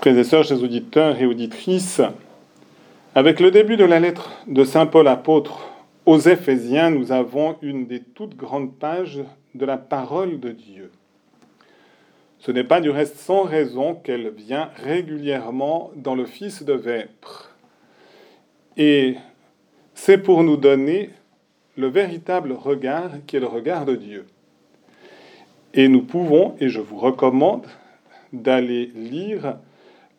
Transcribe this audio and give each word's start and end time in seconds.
Frères 0.00 0.16
et 0.16 0.24
sœurs, 0.24 0.44
chers 0.44 0.62
auditeurs 0.62 1.20
et 1.20 1.26
auditrices, 1.26 2.00
avec 3.14 3.38
le 3.38 3.50
début 3.50 3.76
de 3.76 3.84
la 3.84 4.00
lettre 4.00 4.30
de 4.46 4.64
Saint 4.64 4.86
Paul 4.86 5.06
apôtre 5.06 5.68
aux 6.06 6.18
Éphésiens, 6.18 6.88
nous 6.88 7.12
avons 7.12 7.58
une 7.60 7.86
des 7.86 8.00
toutes 8.00 8.34
grandes 8.34 8.74
pages 8.78 9.22
de 9.54 9.66
la 9.66 9.76
parole 9.76 10.40
de 10.40 10.52
Dieu. 10.52 10.90
Ce 12.38 12.50
n'est 12.50 12.64
pas 12.64 12.80
du 12.80 12.88
reste 12.88 13.18
sans 13.18 13.42
raison 13.42 13.94
qu'elle 13.94 14.30
vient 14.30 14.70
régulièrement 14.76 15.90
dans 15.96 16.14
le 16.14 16.24
Fils 16.24 16.62
de 16.62 16.72
Vêpres. 16.72 17.54
Et 18.78 19.16
c'est 19.92 20.16
pour 20.16 20.42
nous 20.42 20.56
donner 20.56 21.10
le 21.76 21.88
véritable 21.88 22.52
regard 22.52 23.10
qui 23.26 23.36
est 23.36 23.40
le 23.40 23.48
regard 23.48 23.84
de 23.84 23.96
Dieu. 23.96 24.24
Et 25.74 25.88
nous 25.88 26.00
pouvons, 26.00 26.56
et 26.58 26.70
je 26.70 26.80
vous 26.80 26.96
recommande, 26.96 27.66
d'aller 28.32 28.92
lire 28.94 29.58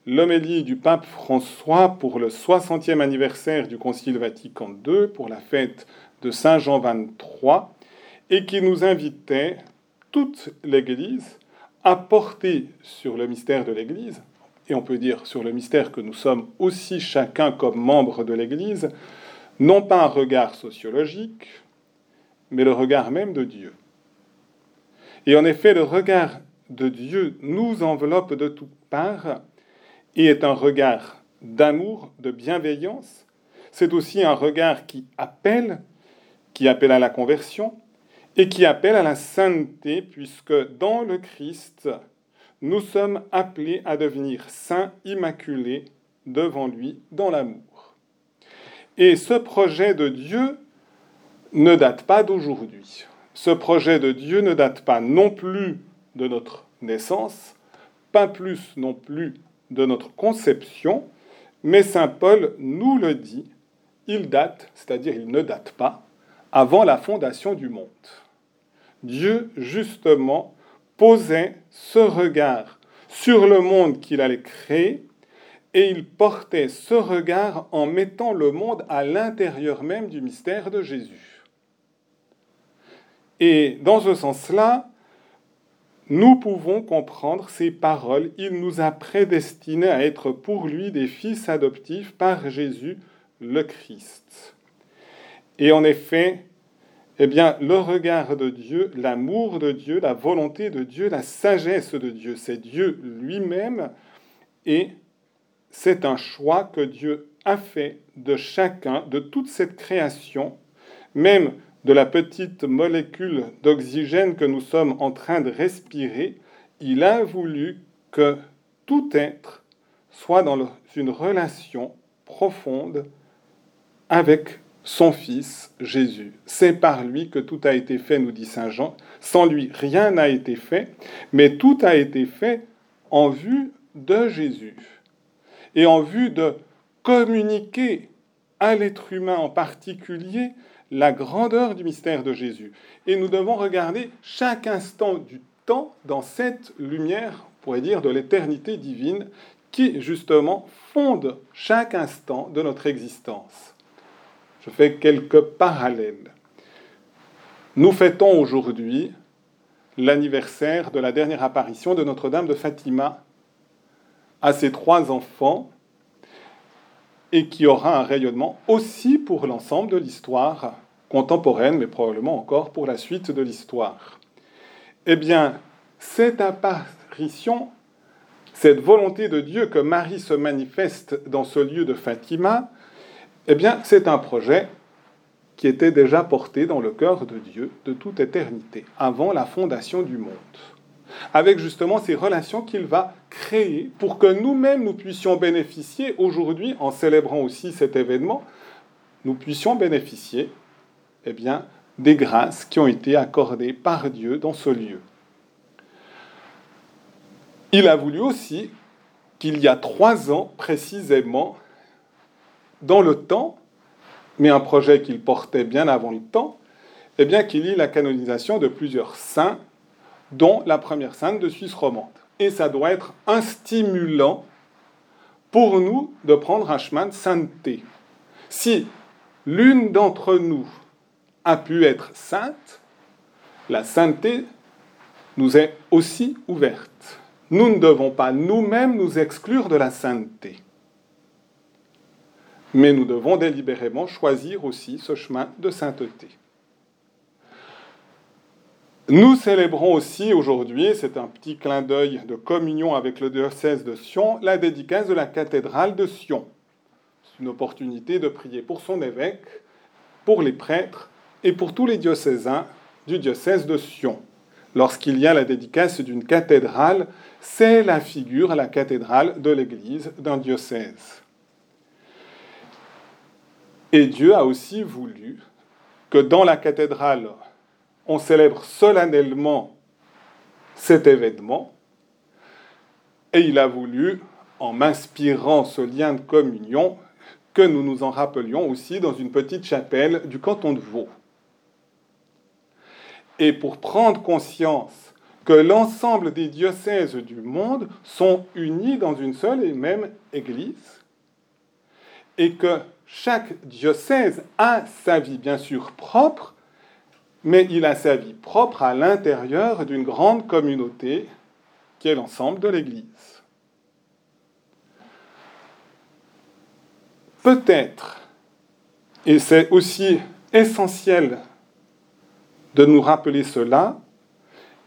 l'homélie 0.05 0.63
du 0.63 0.75
pape 0.75 1.05
François 1.05 1.89
pour 1.99 2.19
le 2.19 2.29
60e 2.29 3.01
anniversaire 3.01 3.67
du 3.67 3.77
Concile 3.77 4.17
Vatican 4.17 4.75
II, 4.85 5.07
pour 5.07 5.29
la 5.29 5.37
fête 5.37 5.85
de 6.21 6.31
Saint 6.31 6.59
Jean 6.59 6.79
XXIII, 6.79 7.61
et 8.29 8.45
qui 8.45 8.61
nous 8.61 8.83
invitait, 8.83 9.57
toute 10.11 10.49
l'Église, 10.63 11.37
à 11.83 11.95
porter 11.95 12.65
sur 12.81 13.17
le 13.17 13.27
mystère 13.27 13.65
de 13.65 13.71
l'Église, 13.71 14.21
et 14.67 14.75
on 14.75 14.81
peut 14.81 14.97
dire 14.97 15.25
sur 15.25 15.43
le 15.43 15.51
mystère 15.51 15.91
que 15.91 16.01
nous 16.01 16.13
sommes 16.13 16.47
aussi 16.59 16.99
chacun 16.99 17.51
comme 17.51 17.79
membres 17.79 18.23
de 18.23 18.33
l'Église, 18.33 18.89
non 19.59 19.81
pas 19.81 20.03
un 20.03 20.07
regard 20.07 20.55
sociologique, 20.55 21.47
mais 22.49 22.63
le 22.63 22.71
regard 22.71 23.11
même 23.11 23.33
de 23.33 23.43
Dieu. 23.43 23.73
Et 25.25 25.35
en 25.35 25.45
effet, 25.45 25.73
le 25.73 25.83
regard 25.83 26.39
de 26.69 26.89
Dieu 26.89 27.37
nous 27.41 27.83
enveloppe 27.83 28.33
de 28.33 28.47
toutes 28.47 28.75
parts 28.89 29.41
et 30.15 30.25
est 30.25 30.43
un 30.43 30.53
regard 30.53 31.23
d'amour, 31.41 32.11
de 32.19 32.31
bienveillance. 32.31 33.25
C'est 33.71 33.93
aussi 33.93 34.23
un 34.23 34.33
regard 34.33 34.85
qui 34.85 35.05
appelle, 35.17 35.81
qui 36.53 36.67
appelle 36.67 36.91
à 36.91 36.99
la 36.99 37.09
conversion 37.09 37.73
et 38.37 38.49
qui 38.49 38.65
appelle 38.65 38.95
à 38.95 39.03
la 39.03 39.15
sainteté, 39.15 40.01
puisque 40.01 40.53
dans 40.77 41.01
le 41.01 41.17
Christ, 41.17 41.89
nous 42.61 42.79
sommes 42.79 43.23
appelés 43.31 43.81
à 43.85 43.97
devenir 43.97 44.49
saints, 44.49 44.93
immaculés 45.03 45.85
devant 46.25 46.67
lui 46.67 46.99
dans 47.11 47.29
l'amour. 47.29 47.95
Et 48.97 49.15
ce 49.15 49.33
projet 49.33 49.95
de 49.95 50.09
Dieu 50.09 50.59
ne 51.53 51.75
date 51.75 52.03
pas 52.03 52.23
d'aujourd'hui. 52.23 53.05
Ce 53.33 53.49
projet 53.49 53.99
de 53.99 54.11
Dieu 54.11 54.41
ne 54.41 54.53
date 54.53 54.81
pas 54.81 55.01
non 55.01 55.29
plus 55.29 55.79
de 56.15 56.27
notre 56.27 56.67
naissance, 56.81 57.55
pas 58.11 58.27
plus 58.27 58.73
non 58.77 58.93
plus 58.93 59.33
de 59.71 59.85
notre 59.85 60.13
conception, 60.15 61.05
mais 61.63 61.81
Saint 61.81 62.07
Paul 62.07 62.55
nous 62.59 62.97
le 62.97 63.15
dit, 63.15 63.49
il 64.07 64.29
date, 64.29 64.69
c'est-à-dire 64.75 65.15
il 65.15 65.27
ne 65.27 65.41
date 65.41 65.71
pas, 65.71 66.05
avant 66.51 66.83
la 66.83 66.97
fondation 66.97 67.53
du 67.53 67.69
monde. 67.69 67.87
Dieu, 69.03 69.49
justement, 69.57 70.53
posait 70.97 71.55
ce 71.69 71.99
regard 71.99 72.79
sur 73.07 73.47
le 73.47 73.59
monde 73.59 73.99
qu'il 73.99 74.21
allait 74.21 74.41
créer, 74.41 75.05
et 75.73 75.89
il 75.89 76.05
portait 76.05 76.67
ce 76.67 76.93
regard 76.93 77.67
en 77.71 77.85
mettant 77.85 78.33
le 78.33 78.51
monde 78.51 78.85
à 78.89 79.05
l'intérieur 79.05 79.83
même 79.83 80.09
du 80.09 80.21
mystère 80.21 80.69
de 80.69 80.81
Jésus. 80.81 81.43
Et 83.39 83.79
dans 83.81 84.01
ce 84.01 84.13
sens-là, 84.13 84.89
nous 86.09 86.35
pouvons 86.35 86.81
comprendre 86.81 87.49
ces 87.49 87.71
paroles. 87.71 88.31
Il 88.37 88.59
nous 88.59 88.81
a 88.81 88.91
prédestinés 88.91 89.89
à 89.89 90.05
être 90.05 90.31
pour 90.31 90.67
lui 90.67 90.91
des 90.91 91.07
fils 91.07 91.47
adoptifs 91.49 92.11
par 92.11 92.49
Jésus 92.49 92.97
le 93.39 93.63
Christ. 93.63 94.55
Et 95.57 95.71
en 95.71 95.83
effet, 95.83 96.45
eh 97.19 97.27
bien, 97.27 97.55
le 97.61 97.77
regard 97.77 98.35
de 98.35 98.49
Dieu, 98.49 98.91
l'amour 98.95 99.59
de 99.59 99.71
Dieu, 99.71 99.99
la 99.99 100.13
volonté 100.13 100.69
de 100.69 100.83
Dieu, 100.83 101.07
la 101.07 101.21
sagesse 101.21 101.93
de 101.93 102.09
Dieu, 102.09 102.35
c'est 102.35 102.57
Dieu 102.57 102.99
lui-même 103.03 103.91
et 104.65 104.89
c'est 105.69 106.05
un 106.05 106.17
choix 106.17 106.63
que 106.63 106.81
Dieu 106.81 107.29
a 107.45 107.57
fait 107.57 107.99
de 108.17 108.35
chacun, 108.35 109.05
de 109.09 109.19
toute 109.19 109.47
cette 109.47 109.75
création, 109.75 110.57
même 111.15 111.53
de 111.85 111.93
la 111.93 112.05
petite 112.05 112.63
molécule 112.63 113.45
d'oxygène 113.63 114.35
que 114.35 114.45
nous 114.45 114.61
sommes 114.61 114.95
en 114.99 115.11
train 115.11 115.41
de 115.41 115.49
respirer, 115.49 116.37
il 116.79 117.03
a 117.03 117.23
voulu 117.23 117.79
que 118.11 118.37
tout 118.85 119.09
être 119.13 119.63
soit 120.09 120.43
dans 120.43 120.69
une 120.95 121.09
relation 121.09 121.93
profonde 122.25 123.05
avec 124.09 124.59
son 124.83 125.11
Fils 125.11 125.73
Jésus. 125.79 126.33
C'est 126.45 126.73
par 126.73 127.03
lui 127.03 127.29
que 127.29 127.39
tout 127.39 127.61
a 127.63 127.73
été 127.73 127.97
fait, 127.97 128.19
nous 128.19 128.31
dit 128.31 128.45
Saint 128.45 128.69
Jean. 128.69 128.95
Sans 129.19 129.45
lui, 129.45 129.69
rien 129.73 130.11
n'a 130.11 130.27
été 130.27 130.55
fait, 130.55 130.89
mais 131.33 131.57
tout 131.57 131.77
a 131.81 131.95
été 131.95 132.25
fait 132.25 132.65
en 133.11 133.29
vue 133.29 133.71
de 133.95 134.27
Jésus 134.27 134.75
et 135.75 135.85
en 135.85 136.01
vue 136.01 136.29
de 136.29 136.55
communiquer 137.03 138.09
à 138.59 138.75
l'être 138.75 139.13
humain 139.13 139.35
en 139.35 139.49
particulier 139.49 140.51
la 140.91 141.13
grandeur 141.13 141.73
du 141.73 141.83
mystère 141.83 142.23
de 142.23 142.33
Jésus. 142.33 142.73
Et 143.07 143.15
nous 143.15 143.29
devons 143.29 143.55
regarder 143.55 144.11
chaque 144.21 144.67
instant 144.67 145.15
du 145.15 145.41
temps 145.65 145.95
dans 146.05 146.21
cette 146.21 146.73
lumière, 146.77 147.45
on 147.45 147.63
pourrait 147.63 147.81
dire, 147.81 148.01
de 148.01 148.09
l'éternité 148.09 148.77
divine 148.77 149.27
qui, 149.71 150.01
justement, 150.01 150.67
fonde 150.93 151.37
chaque 151.53 151.95
instant 151.95 152.49
de 152.53 152.61
notre 152.61 152.87
existence. 152.87 153.73
Je 154.65 154.69
fais 154.69 154.95
quelques 154.95 155.41
parallèles. 155.41 156.31
Nous 157.77 157.93
fêtons 157.93 158.37
aujourd'hui 158.37 159.13
l'anniversaire 159.97 160.91
de 160.91 160.99
la 160.99 161.13
dernière 161.13 161.41
apparition 161.41 161.95
de 161.95 162.03
Notre-Dame 162.03 162.47
de 162.47 162.53
Fatima 162.53 163.23
à 164.41 164.51
ses 164.51 164.71
trois 164.71 165.09
enfants 165.09 165.71
et 167.31 167.47
qui 167.47 167.65
aura 167.65 167.97
un 167.97 168.03
rayonnement 168.03 168.59
aussi 168.67 169.17
pour 169.17 169.47
l'ensemble 169.47 169.89
de 169.89 169.97
l'histoire 169.97 170.75
contemporaine, 171.11 171.77
mais 171.77 171.87
probablement 171.87 172.37
encore 172.37 172.71
pour 172.71 172.87
la 172.87 172.97
suite 172.97 173.31
de 173.31 173.41
l'histoire. 173.41 174.19
Eh 175.05 175.15
bien, 175.15 175.59
cette 175.99 176.39
apparition, 176.39 177.69
cette 178.53 178.79
volonté 178.79 179.27
de 179.27 179.41
Dieu 179.41 179.65
que 179.67 179.79
Marie 179.79 180.19
se 180.19 180.33
manifeste 180.33 181.19
dans 181.27 181.43
ce 181.43 181.59
lieu 181.59 181.85
de 181.85 181.93
Fatima, 181.93 182.71
eh 183.47 183.55
bien, 183.55 183.79
c'est 183.83 184.07
un 184.07 184.17
projet 184.17 184.69
qui 185.57 185.67
était 185.67 185.91
déjà 185.91 186.23
porté 186.23 186.65
dans 186.65 186.79
le 186.79 186.91
cœur 186.91 187.25
de 187.25 187.37
Dieu 187.37 187.71
de 187.85 187.93
toute 187.93 188.19
éternité, 188.19 188.85
avant 188.97 189.33
la 189.33 189.45
fondation 189.45 190.01
du 190.01 190.17
monde 190.17 190.31
avec 191.33 191.59
justement 191.59 191.99
ces 191.99 192.15
relations 192.15 192.61
qu'il 192.61 192.85
va 192.85 193.13
créer 193.29 193.91
pour 193.99 194.17
que 194.17 194.27
nous-mêmes 194.27 194.83
nous 194.83 194.93
puissions 194.93 195.35
bénéficier 195.35 196.15
aujourd'hui, 196.17 196.75
en 196.79 196.91
célébrant 196.91 197.41
aussi 197.41 197.71
cet 197.71 197.95
événement, 197.95 198.43
nous 199.25 199.33
puissions 199.33 199.75
bénéficier 199.75 200.49
eh 201.25 201.33
bien, 201.33 201.65
des 201.97 202.15
grâces 202.15 202.65
qui 202.65 202.79
ont 202.79 202.87
été 202.87 203.15
accordées 203.15 203.73
par 203.73 204.09
Dieu 204.09 204.37
dans 204.37 204.53
ce 204.53 204.69
lieu. 204.69 204.99
Il 207.71 207.87
a 207.87 207.95
voulu 207.95 208.19
aussi 208.19 208.69
qu'il 209.39 209.59
y 209.59 209.67
a 209.67 209.75
trois 209.75 210.31
ans 210.31 210.51
précisément, 210.57 211.57
dans 212.81 213.01
le 213.01 213.15
temps, 213.15 213.57
mais 214.39 214.49
un 214.49 214.59
projet 214.59 215.01
qu'il 215.01 215.21
portait 215.21 215.63
bien 215.63 215.87
avant 215.87 216.11
le 216.11 216.19
temps, 216.19 216.57
eh 217.17 217.25
bien 217.25 217.43
qu'il 217.43 217.65
y 217.65 217.69
ait 217.69 217.75
la 217.75 217.87
canonisation 217.87 218.57
de 218.57 218.67
plusieurs 218.67 219.15
saints 219.15 219.59
dont 220.31 220.63
la 220.65 220.77
première 220.77 221.15
sainte 221.15 221.39
de 221.39 221.49
Suisse 221.49 221.73
romande. 221.73 222.05
Et 222.39 222.49
ça 222.49 222.69
doit 222.69 222.91
être 222.91 223.13
un 223.27 223.41
stimulant 223.41 224.45
pour 225.51 225.79
nous 225.79 226.13
de 226.23 226.35
prendre 226.35 226.71
un 226.71 226.77
chemin 226.77 227.05
de 227.05 227.13
sainteté. 227.13 227.83
Si 228.49 228.87
l'une 229.45 229.91
d'entre 229.91 230.37
nous 230.37 230.67
a 231.43 231.57
pu 231.57 231.85
être 231.85 232.11
sainte, 232.13 232.81
la 233.69 233.83
sainteté 233.83 234.45
nous 235.37 235.57
est 235.57 235.77
aussi 235.91 236.37
ouverte. 236.47 237.19
Nous 237.49 237.69
ne 237.69 237.79
devons 237.79 238.11
pas 238.11 238.31
nous-mêmes 238.31 238.95
nous 238.95 239.19
exclure 239.19 239.69
de 239.69 239.75
la 239.75 239.91
sainteté. 239.91 240.57
Mais 242.73 242.93
nous 242.93 243.05
devons 243.05 243.37
délibérément 243.37 244.07
choisir 244.07 244.63
aussi 244.63 244.97
ce 244.97 245.15
chemin 245.15 245.49
de 245.59 245.69
sainteté. 245.69 246.29
Nous 249.09 249.35
célébrons 249.35 249.93
aussi 249.93 250.31
aujourd'hui, 250.31 250.91
c'est 250.95 251.17
un 251.17 251.27
petit 251.27 251.57
clin 251.57 251.81
d'œil 251.81 252.21
de 252.25 252.35
communion 252.35 252.95
avec 252.95 253.19
le 253.19 253.29
diocèse 253.29 253.83
de 253.83 253.95
Sion, 253.95 254.39
la 254.41 254.57
dédicace 254.57 255.07
de 255.07 255.13
la 255.13 255.25
cathédrale 255.25 255.97
de 255.97 256.07
Sion. 256.07 256.47
C'est 257.23 257.43
une 257.43 257.49
opportunité 257.49 258.19
de 258.19 258.29
prier 258.29 258.61
pour 258.61 258.79
son 258.79 259.01
évêque, 259.01 259.45
pour 260.23 260.41
les 260.41 260.53
prêtres 260.53 261.10
et 261.43 261.53
pour 261.53 261.73
tous 261.73 261.85
les 261.85 261.97
diocésains 261.97 262.65
du 263.07 263.19
diocèse 263.19 263.65
de 263.65 263.77
Sion. 263.77 264.21
lorsqu'il 264.73 265.19
y 265.19 265.27
a 265.27 265.33
la 265.33 265.43
dédicace 265.43 265.99
d'une 265.99 266.23
cathédrale, 266.23 267.07
c'est 267.41 267.83
la 267.83 267.99
figure, 267.99 268.55
la 268.55 268.67
cathédrale 268.67 269.41
de 269.41 269.51
l'Église 269.51 270.11
d'un 270.17 270.37
diocèse. 270.37 271.21
Et 273.91 274.07
Dieu 274.07 274.33
a 274.33 274.45
aussi 274.45 274.83
voulu 274.83 275.39
que 276.09 276.19
dans 276.19 276.45
la 276.45 276.55
cathédrale, 276.55 277.29
on 278.07 278.19
célèbre 278.19 278.63
solennellement 278.63 279.75
cet 280.75 281.07
événement, 281.07 281.73
et 283.33 283.41
il 283.41 283.59
a 283.59 283.67
voulu, 283.67 284.21
en 284.59 284.73
m'inspirant 284.73 285.63
ce 285.63 285.81
lien 285.81 286.13
de 286.13 286.21
communion, 286.21 286.97
que 287.53 287.61
nous 287.61 287.83
nous 287.83 288.03
en 288.03 288.11
rappelions 288.11 288.69
aussi 288.69 288.99
dans 288.99 289.13
une 289.13 289.31
petite 289.31 289.65
chapelle 289.65 290.21
du 290.25 290.39
canton 290.39 290.73
de 290.73 290.79
Vaud. 290.79 291.09
Et 293.41 293.53
pour 293.53 293.77
prendre 293.77 294.21
conscience 294.21 295.15
que 295.45 295.53
l'ensemble 295.53 296.31
des 296.31 296.47
diocèses 296.47 297.15
du 297.15 297.41
monde 297.41 297.89
sont 298.03 298.45
unis 298.53 298.99
dans 298.99 299.15
une 299.15 299.33
seule 299.33 299.63
et 299.63 299.73
même 299.73 300.11
Église, 300.31 301.01
et 302.37 302.53
que 302.53 302.81
chaque 303.07 303.59
diocèse 303.65 304.43
a 304.59 304.85
sa 305.03 305.19
vie 305.19 305.39
bien 305.39 305.57
sûr 305.57 305.93
propre, 305.93 306.53
mais 307.43 307.67
il 307.71 307.83
a 307.85 307.95
sa 307.95 308.15
vie 308.15 308.35
propre 308.35 308.83
à 308.83 308.93
l'intérieur 308.93 309.87
d'une 309.87 310.03
grande 310.03 310.45
communauté 310.45 311.27
qui 311.97 312.09
est 312.09 312.15
l'ensemble 312.15 312.59
de 312.59 312.67
l'Église. 312.67 313.41
Peut-être, 317.41 318.21
et 319.25 319.39
c'est 319.39 319.67
aussi 319.71 320.19
essentiel 320.53 321.39
de 322.75 322.85
nous 322.85 323.01
rappeler 323.01 323.43
cela, 323.43 323.99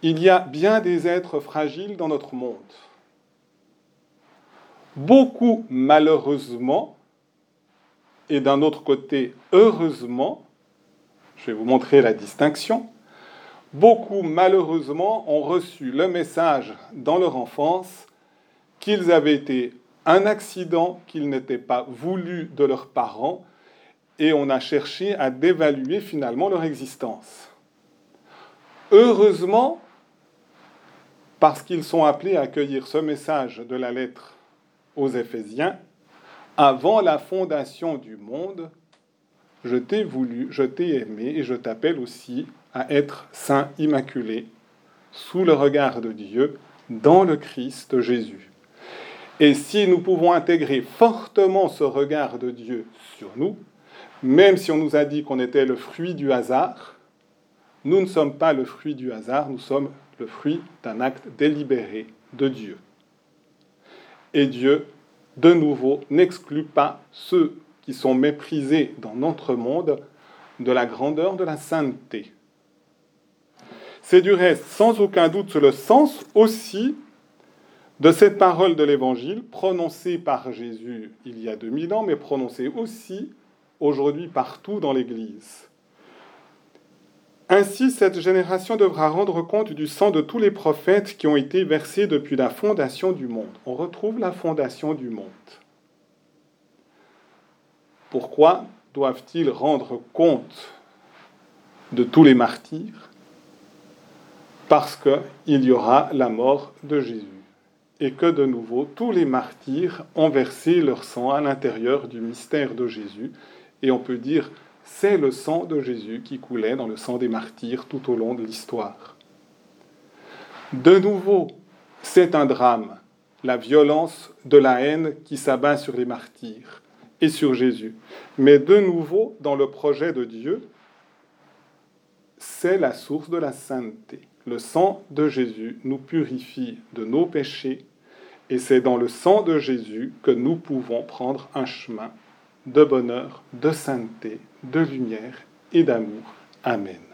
il 0.03 0.19
y 0.19 0.29
a 0.29 0.39
bien 0.39 0.81
des 0.81 1.07
êtres 1.07 1.41
fragiles 1.41 1.97
dans 1.97 2.09
notre 2.09 2.35
monde. 2.35 2.57
Beaucoup, 4.97 5.65
malheureusement, 5.71 6.97
et 8.29 8.41
d'un 8.41 8.63
autre 8.63 8.83
côté, 8.85 9.35
heureusement, 9.53 10.45
je 11.37 11.47
vais 11.47 11.53
vous 11.53 11.65
montrer 11.65 12.01
la 12.01 12.13
distinction, 12.13 12.87
beaucoup, 13.73 14.23
malheureusement, 14.23 15.31
ont 15.31 15.43
reçu 15.43 15.91
le 15.91 16.09
message 16.09 16.73
dans 16.93 17.19
leur 17.19 17.37
enfance 17.37 18.07
qu'ils 18.79 19.11
avaient 19.11 19.35
été 19.35 19.73
un 20.07 20.27
accident, 20.27 21.01
qu'ils 21.07 21.29
n'étaient 21.29 21.59
pas 21.59 21.87
voulus 21.89 22.51
de 22.55 22.65
leurs 22.65 22.87
parents, 22.89 23.45
et 24.19 24.33
on 24.33 24.49
a 24.49 24.61
cherché 24.61 25.15
à 25.17 25.31
dévaluer 25.31 26.01
finalement 26.01 26.49
leur 26.49 26.63
existence. 26.63 27.49
Heureusement, 28.97 29.83
parce 31.41 31.63
qu'ils 31.63 31.83
sont 31.83 32.05
appelés 32.05 32.37
à 32.37 32.43
accueillir 32.43 32.87
ce 32.87 32.99
message 32.99 33.59
de 33.59 33.75
la 33.75 33.91
lettre 33.91 34.37
aux 34.95 35.09
Éphésiens, 35.09 35.81
avant 36.57 37.01
la 37.01 37.19
fondation 37.19 37.97
du 37.97 38.17
monde, 38.17 38.71
je 39.65 39.75
t'ai 39.75 40.05
voulu, 40.05 40.47
je 40.51 40.63
t'ai 40.63 41.01
aimé, 41.01 41.35
et 41.35 41.43
je 41.43 41.55
t'appelle 41.55 41.99
aussi 41.99 42.47
à 42.73 42.89
être 42.93 43.27
saint 43.33 43.69
immaculé, 43.79 44.47
sous 45.11 45.43
le 45.43 45.55
regard 45.55 46.01
de 46.01 46.13
Dieu, 46.13 46.57
dans 46.89 47.25
le 47.25 47.37
Christ 47.37 48.01
Jésus. 48.01 48.53
Et 49.41 49.55
si 49.55 49.89
nous 49.89 50.03
pouvons 50.03 50.33
intégrer 50.33 50.83
fortement 50.83 51.69
ce 51.69 51.83
regard 51.83 52.39
de 52.39 52.53
Dieu 52.53 52.87
sur 53.19 53.31
nous, 53.35 53.57
même 54.23 54.57
si 54.57 54.71
on 54.71 54.79
nous 54.79 54.95
a 54.95 55.05
dit 55.05 55.25
qu'on 55.25 55.41
était 55.41 55.67
le 55.67 55.75
fruit 55.75 56.15
du 56.15 56.31
hasard, 56.31 56.95
nous 57.85 58.01
ne 58.01 58.07
sommes 58.07 58.37
pas 58.37 58.53
le 58.53 58.65
fruit 58.65 58.95
du 58.95 59.13
hasard, 59.13 59.51
nous 59.51 59.59
sommes 59.59 59.91
le 60.19 60.27
fruit 60.27 60.61
d'un 60.83 61.01
acte 61.01 61.29
délibéré 61.37 62.07
de 62.33 62.49
Dieu. 62.49 62.79
Et 64.33 64.47
Dieu, 64.47 64.87
de 65.37 65.53
nouveau, 65.53 66.01
n'exclut 66.11 66.65
pas 66.65 67.03
ceux 67.13 67.59
qui 67.83 67.93
sont 67.93 68.15
méprisés 68.15 68.95
dans 68.99 69.15
notre 69.15 69.55
monde 69.55 70.03
de 70.61 70.73
la 70.73 70.87
grandeur 70.87 71.37
de 71.37 71.45
la 71.45 71.57
sainteté. 71.57 72.33
C'est 74.03 74.23
du 74.23 74.33
reste 74.33 74.65
sans 74.65 75.01
aucun 75.01 75.29
doute 75.29 75.55
le 75.55 75.73
sens 75.73 76.25
aussi 76.35 76.95
de 78.01 78.13
cette 78.13 78.39
parole 78.39 78.77
de 78.77 78.85
l'Évangile 78.85 79.43
prononcée 79.45 80.19
par 80.19 80.53
Jésus 80.53 81.13
il 81.25 81.41
y 81.41 81.49
a 81.49 81.57
2000 81.57 81.95
ans, 81.95 82.03
mais 82.03 82.17
prononcée 82.17 82.69
aussi 82.69 83.33
aujourd'hui 83.81 84.29
partout 84.29 84.81
dans 84.81 84.93
l'Église. 84.93 85.69
Ainsi, 87.49 87.91
cette 87.91 88.21
génération 88.21 88.77
devra 88.77 89.11
rendre 89.11 89.43
compte 89.43 89.73
du 89.73 89.87
sang 89.87 90.11
de 90.11 90.23
tous 90.23 90.39
les 90.39 90.51
prophètes 90.51 91.17
qui 91.19 91.27
ont 91.27 91.37
été 91.37 91.63
versés 91.65 92.07
depuis 92.07 92.37
la 92.37 92.49
fondation 92.49 93.13
du 93.13 93.29
monde. 93.29 93.53
On 93.67 93.75
retrouve 93.75 94.19
la 94.19 94.33
fondation 94.33 94.95
du 94.95 95.11
monde. 95.11 95.27
Pourquoi 98.09 98.65
doivent-ils 98.95 99.51
rendre 99.51 100.01
compte 100.13 100.73
de 101.93 102.05
tous 102.05 102.25
les 102.25 102.35
martyrs? 102.35 103.11
Parce 104.69 104.97
qu'il 104.97 105.65
y 105.65 105.71
aura 105.71 106.09
la 106.13 106.31
mort 106.31 106.73
de 106.83 107.01
Jésus 107.01 107.27
et 108.01 108.13
que 108.13 108.27
de 108.27 108.47
nouveau 108.47 108.89
tous 108.95 109.13
les 109.13 109.25
martyrs 109.25 110.05
ont 110.15 110.29
versé 110.31 110.81
leur 110.81 111.05
sang 111.05 111.31
à 111.31 111.41
l'intérieur 111.41 112.09
du 112.09 112.21
mystère 112.21 112.75
de 112.75 112.87
Jésus. 112.87 113.33
Et 113.83 113.91
on 113.91 113.99
peut 113.99 114.19
dire, 114.19 114.51
c'est 114.85 115.17
le 115.17 115.31
sang 115.31 115.65
de 115.65 115.81
Jésus 115.81 116.23
qui 116.25 116.39
coulait 116.39 116.77
dans 116.77 116.87
le 116.87 116.97
sang 116.97 117.19
des 117.19 117.29
martyrs 117.29 117.87
tout 117.87 118.11
au 118.11 118.17
long 118.17 118.35
de 118.35 118.43
l'histoire. 118.43 119.17
De 120.73 120.99
nouveau, 120.99 121.49
c'est 122.03 122.35
un 122.35 122.47
drame, 122.47 122.99
la 123.43 123.57
violence 123.57 124.33
de 124.45 124.59
la 124.59 124.81
haine 124.83 125.15
qui 125.25 125.37
s'abat 125.37 125.77
sur 125.77 125.97
les 125.97 126.05
martyrs 126.05 126.83
et 127.21 127.29
sur 127.29 127.55
Jésus. 127.55 127.95
Mais 128.39 128.59
de 128.59 128.79
nouveau, 128.79 129.37
dans 129.41 129.57
le 129.57 129.71
projet 129.71 130.13
de 130.13 130.25
Dieu, 130.25 130.69
c'est 132.39 132.79
la 132.79 132.93
source 132.93 133.31
de 133.31 133.39
la 133.39 133.53
sainteté. 133.53 134.21
Le 134.47 134.59
sang 134.59 135.03
de 135.11 135.29
Jésus 135.29 135.79
nous 135.85 135.99
purifie 135.99 136.79
de 136.93 137.05
nos 137.05 137.25
péchés 137.25 137.87
et 138.51 138.59
c'est 138.59 138.83
dans 138.83 138.99
le 138.99 139.09
sang 139.09 139.43
de 139.43 139.59
Jésus 139.59 140.13
que 140.23 140.31
nous 140.31 140.57
pouvons 140.57 141.03
prendre 141.03 141.49
un 141.55 141.65
chemin 141.65 142.11
de 142.67 142.85
bonheur, 142.85 143.43
de 143.53 143.71
sainteté, 143.71 144.41
de 144.63 144.81
lumière 144.81 145.43
et 145.73 145.83
d'amour. 145.83 146.35
Amen. 146.63 147.14